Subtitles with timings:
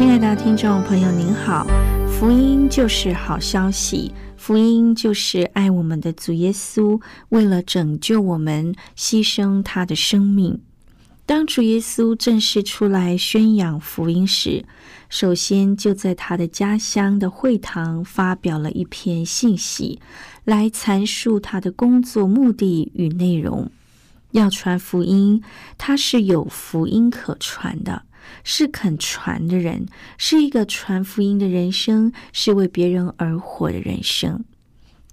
[0.00, 1.66] 亲爱的听众朋友，您好，
[2.08, 4.10] 福音就是好消息。
[4.34, 6.98] 福音就是爱我们的主耶稣，
[7.28, 10.58] 为了拯救我们，牺牲他的生命。
[11.26, 14.64] 当主耶稣正式出来宣扬福音时，
[15.10, 20.00] 首先就在他的家乡的会堂发表了一篇信息，
[20.44, 23.70] 来阐述他的工作目的与内容。
[24.30, 25.42] 要传福音，
[25.76, 28.04] 他是有福音可传的。
[28.44, 29.86] 是肯传的人，
[30.18, 34.44] 是一个传福音的人生，是为别人而活的人生。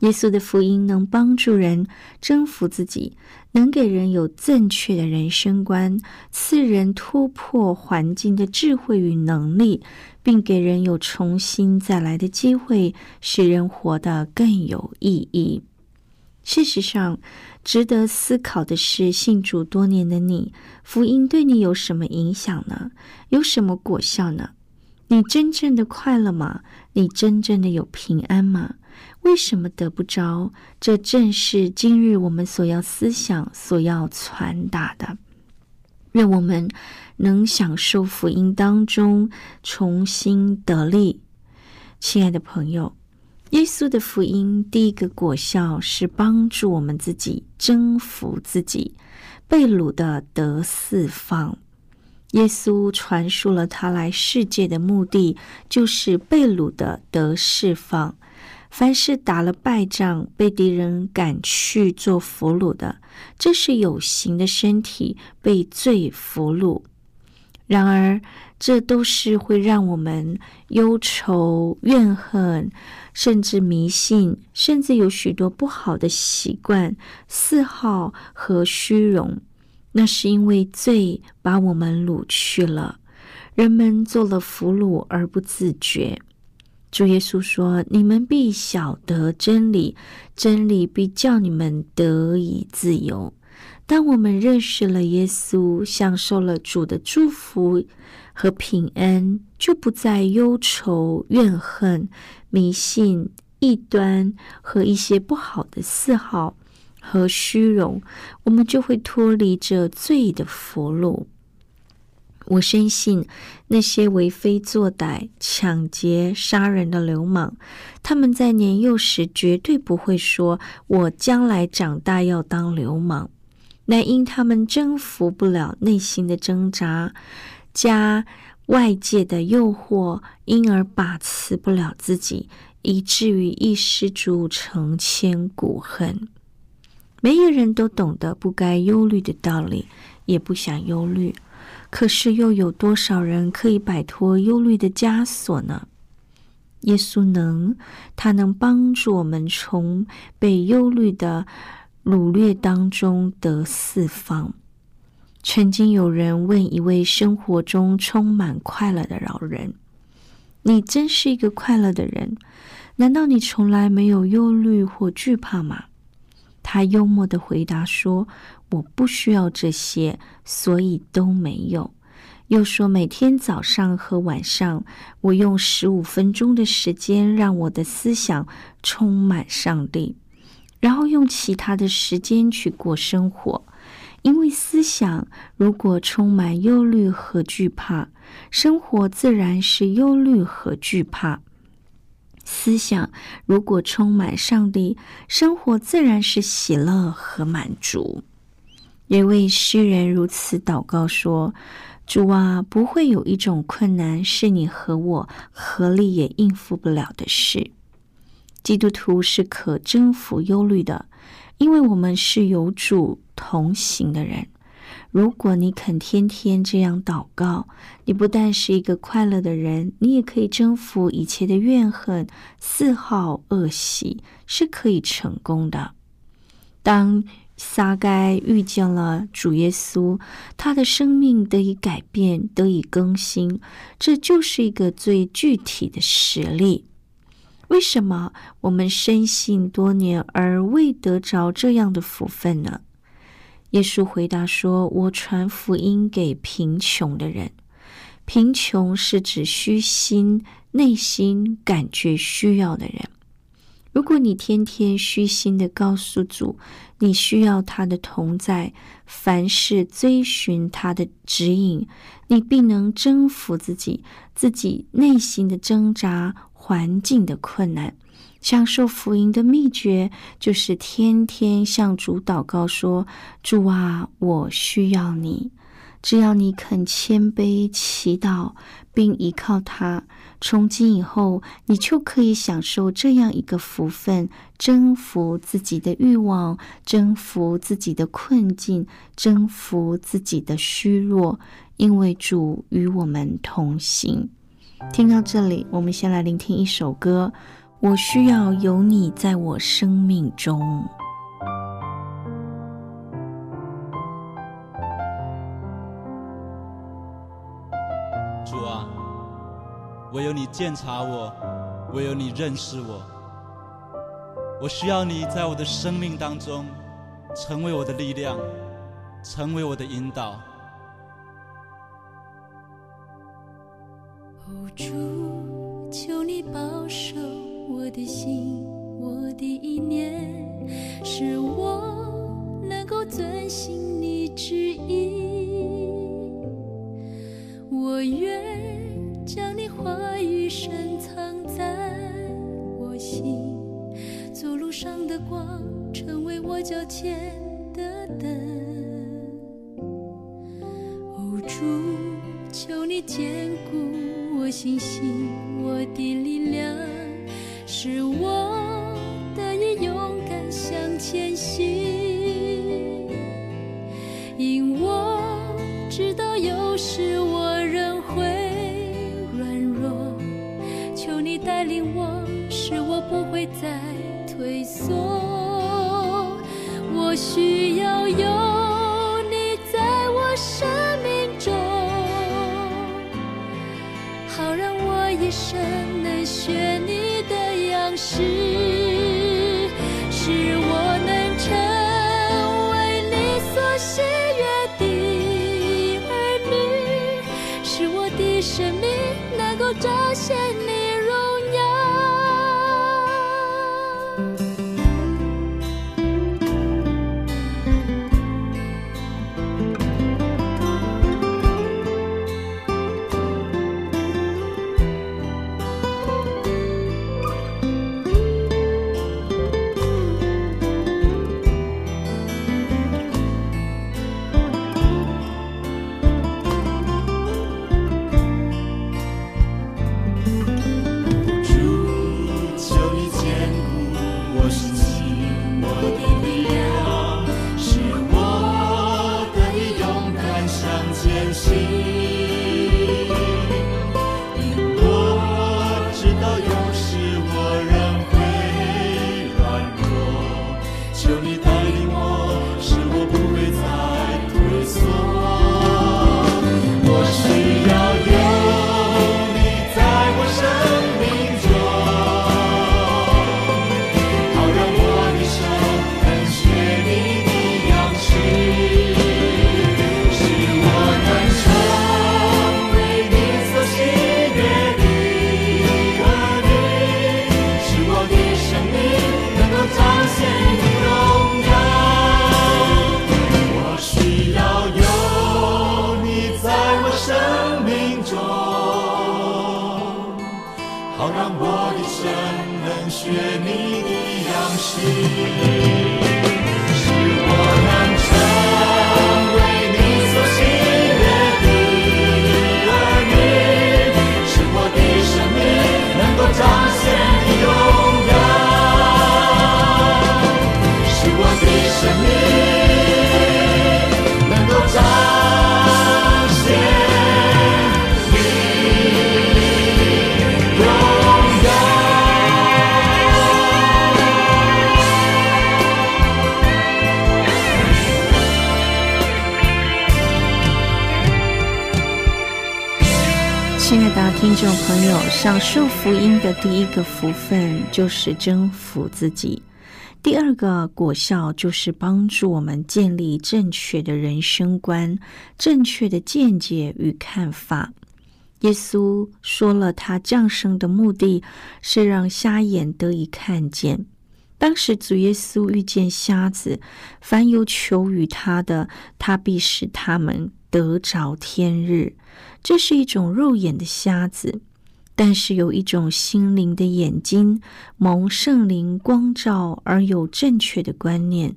[0.02, 1.88] 耶稣的福音能帮助人
[2.22, 3.18] 征服自己，
[3.54, 9.82] 能给人有正确的人生观，赐人突破环境的智慧与能力，
[10.22, 15.64] 并给人有重新再来的机会，使人活得更有意义。
[16.48, 17.20] 事实上，
[17.62, 22.92] 值得思考的是，信主多年的你，福音对你有什么影响呢？
[23.28, 24.52] 有什么果效呢？
[25.10, 26.62] 你真正的快乐吗？
[26.94, 28.76] 你真正的有平安吗？
[29.24, 30.54] 为什么得不着？
[30.80, 35.18] 这正是今日我们所要思想、所要传达的。
[36.14, 36.70] 愿我们
[37.18, 39.30] 能享受福音当中
[39.64, 41.20] 重新得力，
[42.00, 42.97] 亲爱的朋友。
[43.52, 48.94] 耶稣的福音第一个果效是帮助我们自己征服自己，
[49.48, 51.58] 被掳的得释放。
[52.32, 55.38] 耶稣传述了他来世界的目的，
[55.70, 58.16] 就是被掳的得释放。
[58.70, 62.98] 凡是打了败仗，被敌人赶去做俘虏的，
[63.40, 66.82] 这是有形的身体被罪俘虏。
[67.68, 68.20] 然而，
[68.58, 70.40] 这都是会让我们
[70.70, 72.72] 忧愁、怨恨，
[73.14, 76.96] 甚至迷信，甚至有许多不好的习惯、
[77.28, 79.42] 嗜好和虚荣。
[79.92, 83.00] 那是因为罪把我们掳去了，
[83.56, 86.18] 人们做了俘虏而不自觉。
[86.90, 89.96] 主耶稣说：“你们必晓得真理，
[90.36, 93.34] 真理必叫你们得以自由。”
[93.88, 97.86] 当我们认识了耶稣，享受了主的祝福
[98.34, 102.10] 和平安，就不再忧愁、怨恨、
[102.50, 106.58] 迷信、异端和一些不好的嗜好
[107.00, 108.02] 和虚荣，
[108.44, 111.24] 我们就会脱离这罪的俘虏。
[112.48, 113.26] 我深信
[113.68, 117.56] 那些为非作歹、抢劫、杀人的流氓，
[118.04, 123.30] 他们在年幼时绝对不会说：“我将来长大要当流氓。”
[123.88, 127.14] 乃因他们征服不了内心的挣扎，
[127.74, 128.26] 加
[128.68, 132.50] 外界的诱惑，因而把持不了自己，
[132.82, 136.28] 以至于一失足成千古恨。
[137.22, 139.88] 每一个人都懂得不该忧虑的道理，
[140.26, 141.34] 也不想忧虑。
[141.90, 145.88] 可是又有多少人可以摆脱忧虑的枷锁呢？
[146.82, 147.76] 耶稣能，
[148.18, 150.06] 他能帮助我们从
[150.38, 151.46] 被忧虑的。
[152.08, 154.54] 掳掠当中得四方。
[155.44, 159.74] 曾经有人问一位生活中充满快乐的老人
[160.64, 162.38] ：“你真是一个快乐的人，
[162.96, 165.84] 难道你从来没有忧虑或惧怕吗？”
[166.64, 168.26] 他幽默的回答说
[168.72, 171.94] ：“我不需要这些，所以都没有。”
[172.48, 174.86] 又说：“每天早上和晚上，
[175.20, 178.48] 我用十五分钟的时间，让我的思想
[178.82, 180.16] 充满上帝。”
[180.80, 183.64] 然后用其他的时间去过生活，
[184.22, 188.10] 因为思想如果充满忧虑和惧怕，
[188.52, 191.40] 生活自然是忧虑和惧怕；
[192.46, 193.10] 思想
[193.46, 194.98] 如果充满上帝，
[195.28, 198.24] 生活自然是喜乐和满足。
[199.08, 201.54] 有一位诗人如此祷告说
[202.06, 207.72] ：“主啊，不会有一种困难是你和我合力也应付不了的事。
[208.64, 211.06] 基督徒是可征服忧虑的，
[211.58, 214.48] 因为我们是有主同行的人。
[215.12, 217.68] 如果你肯天天这样祷告，
[218.06, 222.28] 你不但是一个快乐的人，你也可以征服一切的怨恨、
[222.60, 225.92] 嗜好、恶习，是可以成功的。
[226.82, 227.24] 当。”
[227.60, 230.20] 撒该遇见了主耶稣，
[230.58, 233.60] 他的生命得以改变，得以更新，
[233.98, 236.86] 这就是一个最具体的实例。
[237.68, 238.32] 为什么
[238.62, 242.82] 我们深信多年而未得着这样的福分呢？
[243.72, 247.52] 耶稣回答说：“我传福音给贫穷的人，
[248.26, 253.10] 贫穷是指虚心、内心感觉需要的人。”
[253.92, 256.60] 如果你天天虚心的告诉主，
[257.00, 258.72] 你需要他的同在，
[259.08, 261.88] 凡事追寻他的指引，
[262.28, 264.04] 你必能征服自己，
[264.36, 266.36] 自己内心的挣扎、
[266.68, 267.96] 环境的困难。
[268.42, 273.08] 享受福音的秘诀，就是天天向主祷告说
[273.42, 275.50] ：“主啊，我需要你。”
[276.04, 278.54] 只要你肯谦卑祈祷，
[278.94, 280.04] 并依靠他。
[280.42, 288.86] 从今以后，你就可以享受这样一个福分：征服自己的欲望，征服自己的困境，
[289.16, 291.40] 征服自己的虚弱，
[291.78, 294.30] 因为主与我们同行。
[294.92, 297.32] 听到这里，我们先来聆听一首歌。
[297.80, 300.60] 我需要有你在我生命中。
[308.46, 308.88] 主啊
[310.14, 311.32] 唯有你鉴察我，
[311.94, 313.02] 唯有你认识我。
[314.62, 316.66] 我需要你在我的生命当中，
[317.36, 318.38] 成为我的力量，
[319.24, 320.36] 成为我的引导。
[324.78, 327.16] 主，求你保守
[327.68, 328.64] 我的心，
[329.02, 330.24] 我的意念，
[331.04, 332.32] 使我
[332.70, 335.90] 能够遵行你旨意。
[337.72, 338.46] 我愿。
[339.26, 341.76] 将你话语深藏在
[342.80, 343.58] 我心，
[344.32, 347.34] 走路上的光，成为我脚前
[354.58, 355.17] 星星
[387.98, 388.47] 是
[441.38, 441.77] 是
[494.76, 495.97] 我
[534.40, 539.42] 众朋友，享受福音的第一个福分就是征服自己，
[540.04, 544.96] 第二个果效就是帮助我们建立正确的人生观、
[545.40, 547.74] 正确的见解与看法。
[548.42, 551.24] 耶稣说了，他降生的目的
[551.64, 553.88] 是让瞎眼得以看见。
[554.38, 556.60] 当时主耶稣遇见瞎子，
[557.02, 561.96] 凡有求于他的，他必使他们得着天日。
[562.42, 564.42] 这是一种肉眼的瞎子，
[564.96, 567.40] 但是有一种心灵的眼睛，
[567.78, 571.36] 蒙圣灵光照而有正确的观念。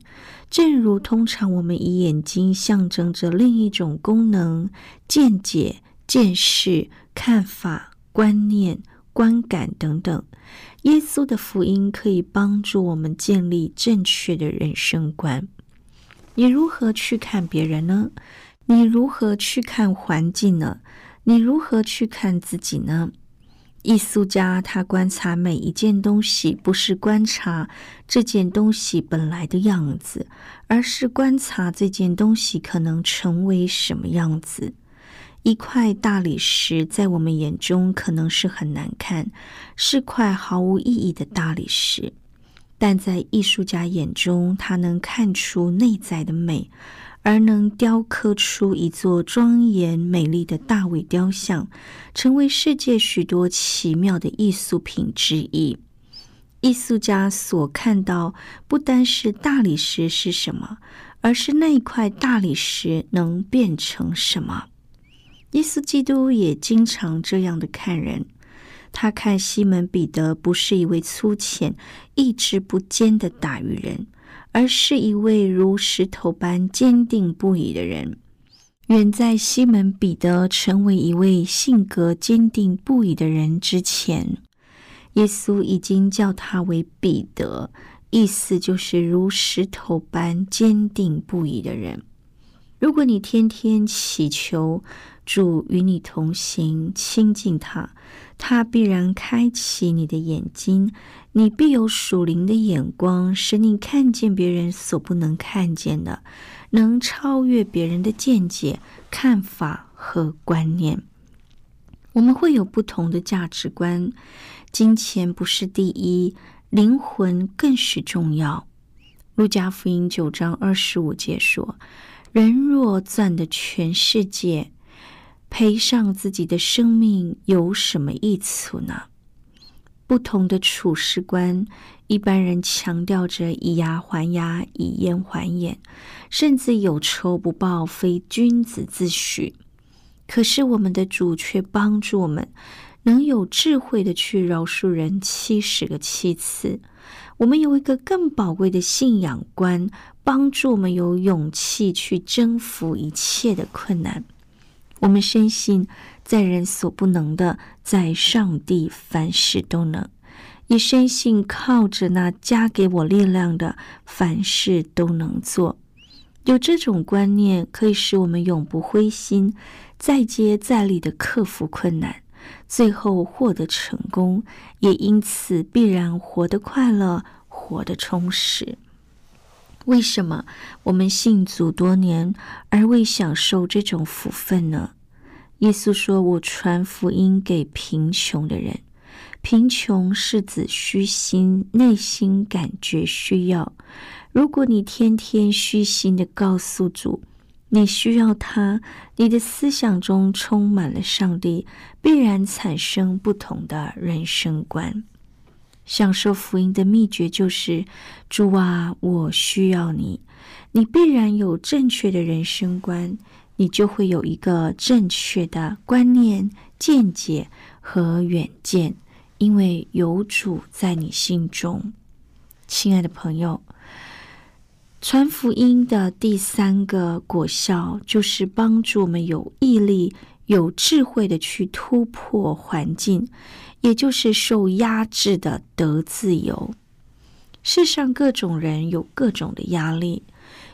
[0.48, 4.70] 正如通常我们以眼睛象征着另一种功能、
[5.06, 10.24] 见解、见识、看法、观念、观感等等，
[10.82, 15.46] 耶稣的福音可以帮助我们建立正确的人生观。
[16.36, 18.10] 你如何去看别人呢？
[18.70, 20.78] 你如何去看环境呢？
[21.24, 23.10] 你如何去看自己呢？
[23.82, 27.68] 艺术家他观察每一件东西，不是观察
[28.06, 30.28] 这件东西本来的样子，
[30.68, 34.72] 而是观察这件东西可能成为什么样子。
[35.42, 39.32] 一块大理石在我们眼中可能是很难看，
[39.74, 42.12] 是块毫无意义的大理石，
[42.78, 46.70] 但在艺术家眼中，他能看出内在的美。
[47.22, 51.68] 而能雕刻出一座庄严美丽的大卫雕像，
[52.14, 55.76] 成为世界许多奇妙的艺术品之一。
[56.62, 58.34] 艺术家所看到
[58.68, 60.78] 不单是大理石是什么，
[61.20, 64.66] 而是那一块大理石能变成什么。
[65.52, 68.26] 耶稣基督也经常这样的看人。
[68.92, 71.76] 他看西门彼得不是一位粗浅、
[72.14, 74.06] 意志不坚的打鱼人。
[74.52, 78.18] 而是一位如石头般坚定不移的人。
[78.88, 84.38] 远在西门彼得成为一位性格坚定不移的人之前，
[85.12, 87.70] 耶稣已经叫他为彼得，
[88.10, 92.02] 意思就是如石头般坚定不移的人。
[92.80, 94.82] 如果你天天祈求
[95.32, 97.94] 主与你同行，亲近他，
[98.36, 100.92] 他必然开启你的眼睛。
[101.30, 106.24] 你必有属灵的眼光，使你看见别人所不能看见的，
[106.70, 111.00] 能超越别人的见解、看法和观念。
[112.14, 114.12] 我们会有不同的价值观，
[114.72, 116.34] 金钱不是第一，
[116.70, 118.66] 灵魂更是重要。
[119.36, 121.76] 路加福音九章二十五节说
[122.32, 124.72] ：“人若赚得全世界，
[125.50, 129.02] 赔上自己的生命，有什么益处呢？”
[130.06, 131.64] 不同的处事观，
[132.08, 135.78] 一般人强调着以牙还牙，以眼还眼，
[136.30, 139.54] 甚至有仇不报，非君子自许。
[140.26, 142.48] 可是我们的主却帮助我们，
[143.04, 146.80] 能有智慧的去饶恕人七十个七次。
[147.36, 149.88] 我们有一个更宝贵的信仰观，
[150.24, 154.24] 帮助我们有勇气去征服一切的困难。
[155.00, 155.86] 我们深信。
[156.22, 160.08] 在人所不能的，在上帝凡事都能。
[160.68, 163.76] 也深信靠着那加给我力量的，
[164.06, 165.76] 凡事都能做。
[166.44, 169.52] 有这种观念，可以使我们永不灰心，
[169.98, 172.22] 再接再厉的克服困难，
[172.68, 174.44] 最后获得成功，
[174.78, 178.78] 也因此必然活得快乐，活得充实。
[179.86, 180.44] 为什么
[180.84, 182.34] 我们信主多年
[182.68, 184.90] 而未享受这种福分呢？
[185.58, 188.80] 耶稣说：“我传福音给贫穷的人，
[189.42, 193.72] 贫穷是指虚心，内心感觉需要。
[194.32, 197.22] 如果你天天虚心的告诉主
[197.70, 198.80] 你需要他，
[199.16, 201.66] 你的思想中充满了上帝，
[202.00, 205.04] 必然产生不同的人生观。
[205.90, 207.84] 享受福音的秘诀就是：
[208.28, 210.20] 主啊，我需要你，
[210.70, 213.18] 你必然有正确的人生观。”
[213.56, 217.46] 你就会有一个正确的观念、见解
[217.82, 218.94] 和远见，
[219.36, 221.92] 因为有主在你心中。
[222.66, 223.60] 亲爱的朋友，
[225.02, 230.14] 传福音的第三个果效就是帮助我们有毅力、
[230.46, 233.28] 有智慧的去突破环境，
[233.80, 236.70] 也就是受压制的得自由。
[237.62, 240.22] 世上各种人有各种的压力。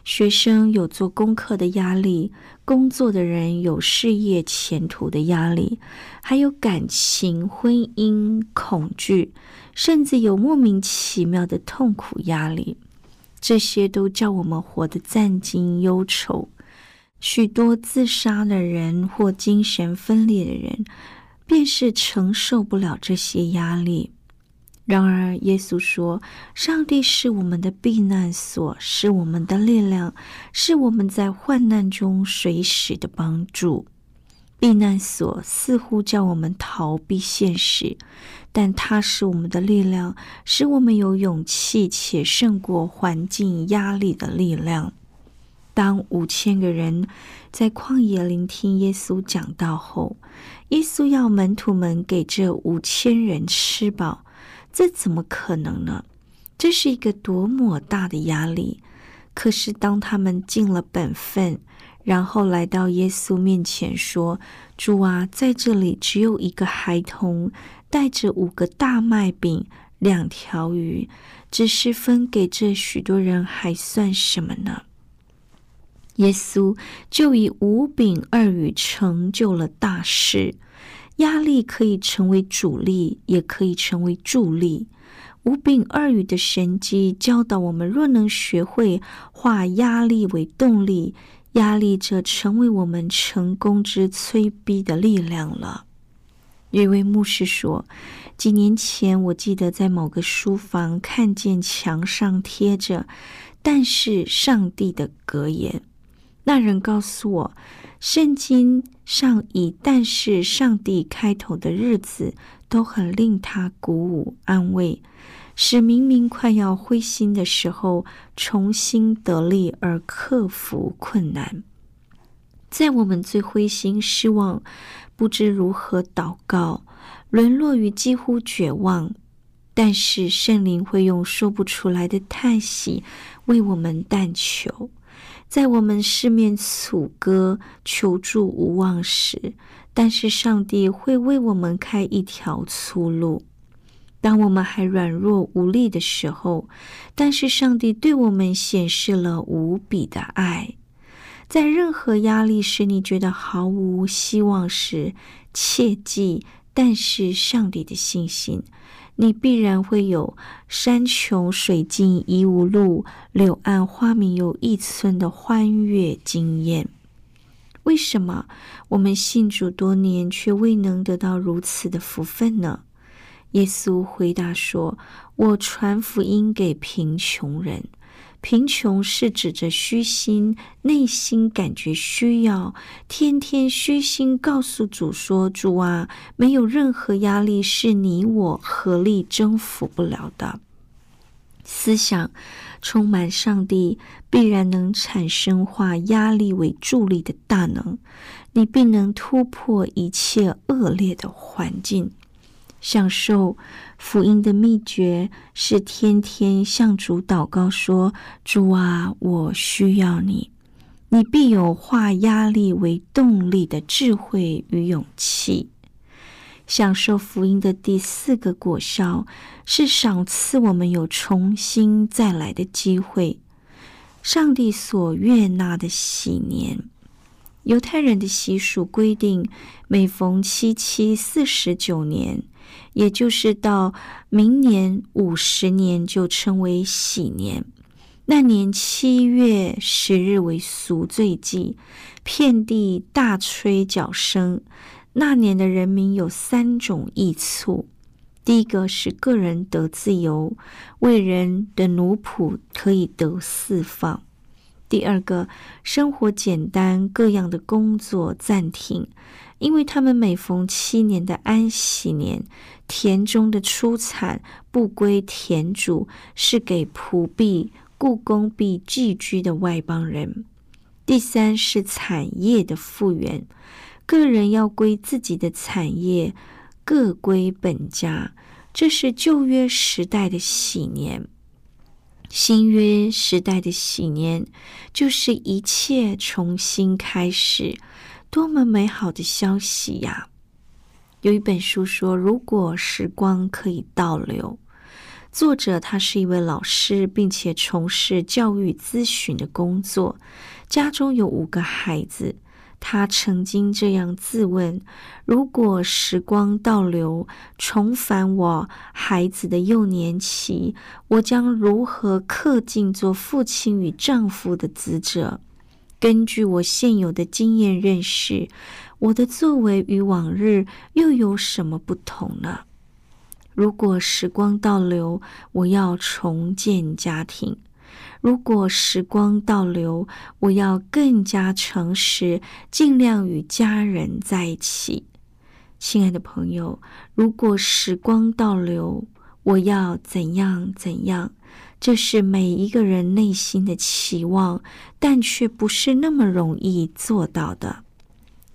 [0.05, 2.31] 学生有做功课的压力，
[2.65, 5.81] 工作的人有事业前途的压力，
[6.23, 9.33] 还有感情、婚姻恐惧，
[9.75, 12.77] 甚至有莫名其妙的痛苦压力。
[13.41, 16.49] 这些都叫我们活得战惊忧愁。
[17.19, 20.85] 许多自杀的人或精神分裂的人，
[21.47, 24.13] 便是承受不了这些压力。
[24.85, 26.23] 然而，耶稣说
[26.55, 30.15] ：“上帝是我们的避难所，是我们的力量，
[30.53, 33.87] 是我们在患难中随时的帮助。
[34.61, 37.97] 避难所似乎叫我们逃避现实，
[38.53, 44.93] 但它是我们的力量，使我们有勇气且胜过环境压力的力量。”
[45.75, 47.07] 当五千个人
[47.53, 50.17] 在旷野聆听耶稣讲道后，
[50.69, 54.25] 耶稣要门徒们给这五千人吃饱。
[54.73, 56.05] 这怎么可能呢？
[56.59, 58.81] 这是一个多么大的压力！
[59.33, 61.59] 可是当他们尽了本分，
[62.05, 64.41] 然后来到耶稣面前说
[64.77, 67.51] ：“主啊，在这里只有一个孩童，
[67.91, 69.67] 带着五个大麦饼、
[69.99, 71.09] 两条鱼，
[71.51, 74.83] 只是分给这许多人，还算什么呢？”
[76.17, 76.77] 耶稣
[77.11, 80.55] 就以五饼二鱼成就了大事。
[81.17, 84.87] 压力可以成为主力，也可以成为助力。
[85.45, 89.01] 五饼二语的神机教导我们：若能学会
[89.33, 91.15] 化压力为动力，
[91.53, 95.85] 压力则成为我们成功之催逼的力量了。
[96.71, 97.87] 一位牧师说
[98.37, 103.07] ：“几年前，我记得在某个书房看见墙上贴着
[103.63, 105.81] ‘但是上帝’的格言。
[106.47, 107.57] 那人告诉我。”
[107.99, 112.35] 圣经上以“但是上帝”开头的日子，
[112.69, 115.03] 都很令他鼓舞安慰，
[115.55, 118.05] 使明明快要灰心的时候，
[118.37, 121.65] 重新得力而克服困难。
[122.69, 124.63] 在我们最灰心、失望、
[125.17, 126.85] 不知如何祷告、
[127.31, 129.15] 沦落于几乎绝望，
[129.73, 133.03] 但是圣灵会用说不出来的叹息
[133.47, 134.91] 为我们但求。
[135.49, 139.55] 在我们四面楚歌、求助无望时，
[139.95, 143.43] 但是上帝会为我们开一条出路；
[144.21, 146.69] 当我们还软弱无力的时候，
[147.15, 150.75] 但是上帝对我们显示了无比的爱。
[151.49, 155.15] 在任何压力使你觉得毫无希望时，
[155.55, 158.65] 切记，但是上帝的信心。
[159.17, 160.37] 你必然会有
[160.69, 166.89] 山穷水尽疑无路，柳暗花明又一村的欢悦经验。
[167.85, 168.47] 为什么
[168.89, 172.81] 我们信主多年却未能得到如此的福分呢？
[173.53, 174.99] 耶稣回答说
[175.37, 177.85] ：“我传福音给贫穷人。”
[178.49, 182.77] 贫穷是指着虚心，内心感觉需要，
[183.09, 190.61] 天天虚心告诉主说：“主啊，没有任何压力是你我合力征服不了的。”
[191.67, 192.31] 思想
[192.81, 193.99] 充满上帝，
[194.31, 197.99] 必然能产生化压力为助力的大能，
[198.53, 202.13] 你必能突破一切恶劣的环境。
[202.81, 203.57] 享受
[203.99, 208.13] 福音的秘诀是天天向主祷告，说
[208.45, 210.51] ：“主啊，我需要你。”
[211.09, 215.71] 你必有化压力为动力的智慧与勇气。
[216.67, 219.25] 享受福音的第四个果效
[219.65, 223.39] 是赏赐我们有重新再来的机会。
[224.21, 226.81] 上帝所悦纳的喜年。
[227.63, 229.49] 犹太人的习俗规定，
[229.87, 232.43] 每逢七七四十九年。
[232.93, 233.95] 也就是到
[234.29, 237.65] 明年五十年就称为喜年，
[238.27, 241.77] 那年七月十日为赎罪祭，
[242.23, 244.61] 遍地大吹角声。
[245.13, 247.87] 那年的人民有三种益处：
[248.45, 250.57] 第一个是个人得自由，
[250.99, 254.21] 为人的奴仆可以得释放；
[254.89, 255.49] 第二个，
[255.83, 259.09] 生活简单，各样的工作暂停。
[259.59, 262.45] 因为他们每逢七年的安息年，
[262.87, 270.45] 田中的出产不归田主，是给仆婢、故宫婢寄居的外邦人。
[271.07, 273.47] 第三是产业的复原，
[274.05, 276.35] 个人要归自己的产业，
[276.85, 278.33] 各归本家。
[278.75, 281.27] 这是旧约时代的喜年，
[282.29, 284.45] 新约时代的喜年，
[284.93, 287.79] 就是一切重新开始。
[288.37, 290.29] 多么美好的消息呀！
[291.23, 294.59] 有一本书说，如果时光可以倒流，
[295.33, 300.17] 作者他是一位老师，并且从事教育咨询的工作，
[300.69, 302.37] 家中有五个孩子。
[302.79, 304.83] 他曾经这样自问：
[305.25, 310.75] 如果时光倒流，重返我孩子的幼年期，
[311.09, 315.41] 我将如何恪尽做父亲与丈夫的职责？
[315.99, 318.49] 根据我现有的经验认识，
[318.99, 322.61] 我的作为与往日又有什么不同呢？
[323.55, 327.57] 如果时光倒流，我要重建家庭；
[328.21, 330.07] 如果时光倒流，
[330.41, 335.07] 我要更加诚实，尽量与家人在一起。
[335.79, 336.81] 亲爱的朋友，
[337.15, 339.07] 如果时光倒流，
[339.47, 341.31] 我要怎样怎样？
[341.79, 344.61] 这是每一个人内心的期望，
[344.99, 347.85] 但却不是那么容易做到的。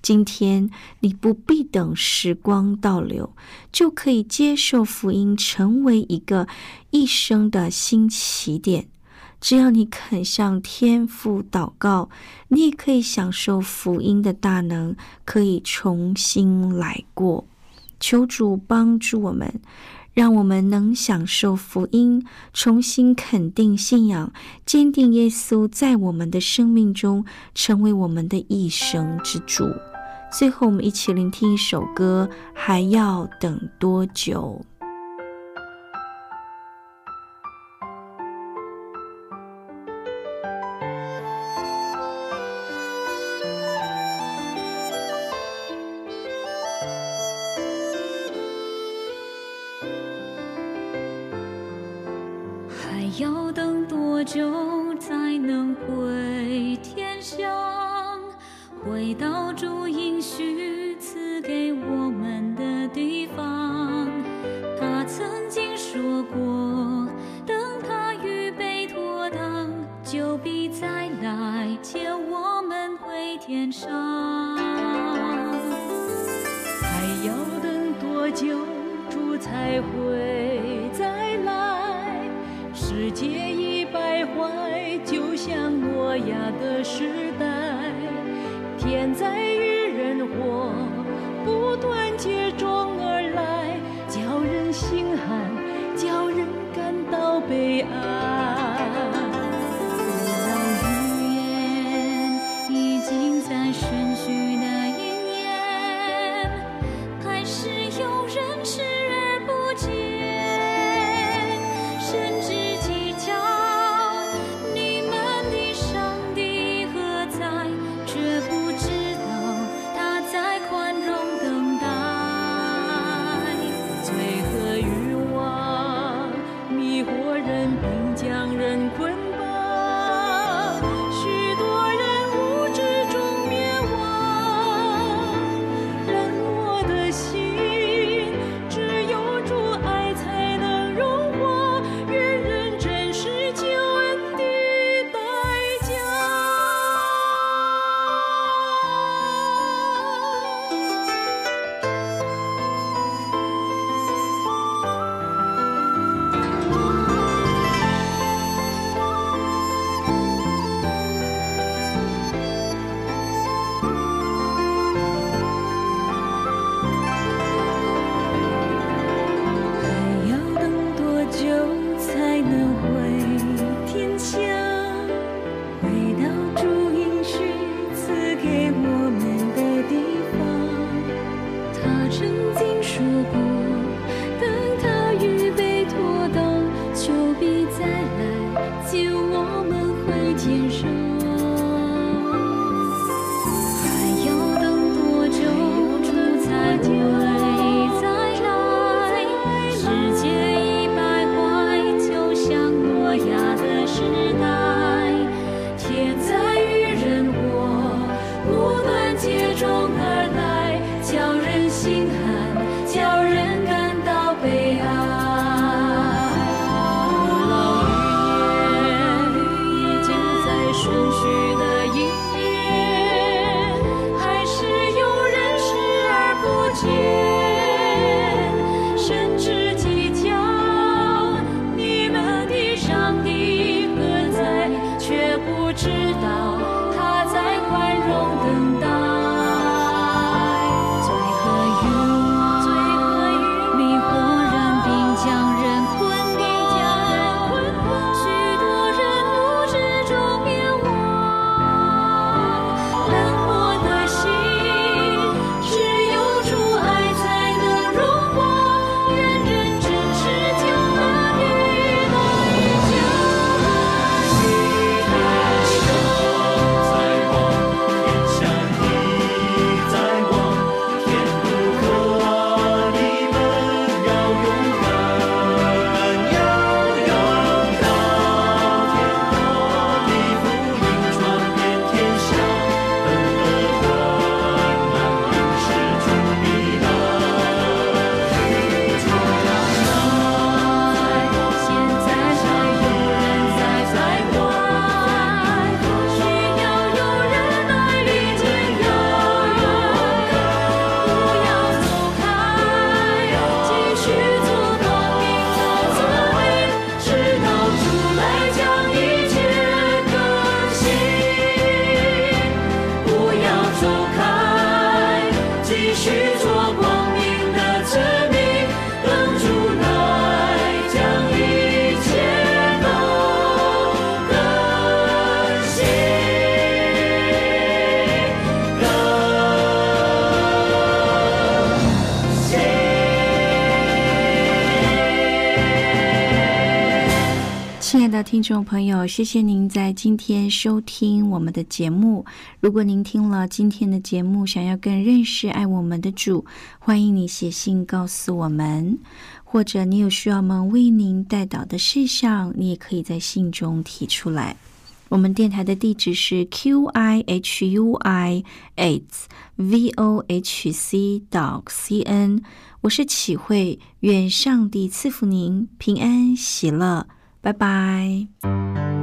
[0.01, 3.33] 今天你不必等时光倒流，
[3.71, 6.49] 就可以接受福音，成为一个
[6.89, 8.87] 一生的新起点。
[9.39, 12.09] 只要你肯向天父祷告，
[12.49, 17.45] 你也可以享受福音的大能，可以重新来过。
[17.99, 19.61] 求主帮助我们，
[20.13, 24.31] 让我们能享受福音，重新肯定信仰，
[24.65, 27.23] 坚定耶稣在我们的生命中
[27.55, 29.65] 成为我们的一生之主。
[30.31, 34.61] 最后，我们一起聆听一首歌，还要等多久？
[54.33, 54.60] 等
[338.31, 342.25] 听众朋友，谢谢您在今天收听我们的节目。
[342.61, 346.45] 如果您听了今天的节目，想要更认识爱我们的主，
[346.79, 348.97] 欢迎你写信告诉我们，
[349.43, 354.55] 或者你有需要我们为您带导的事项，你也可以在信中提出来。
[355.09, 358.41] 我们电台的地址是 q i h u i
[358.75, 362.41] a t v o h c dot c n。
[362.79, 367.07] 我是启慧，愿上帝赐福您平安喜乐。
[367.41, 369.00] 拜拜。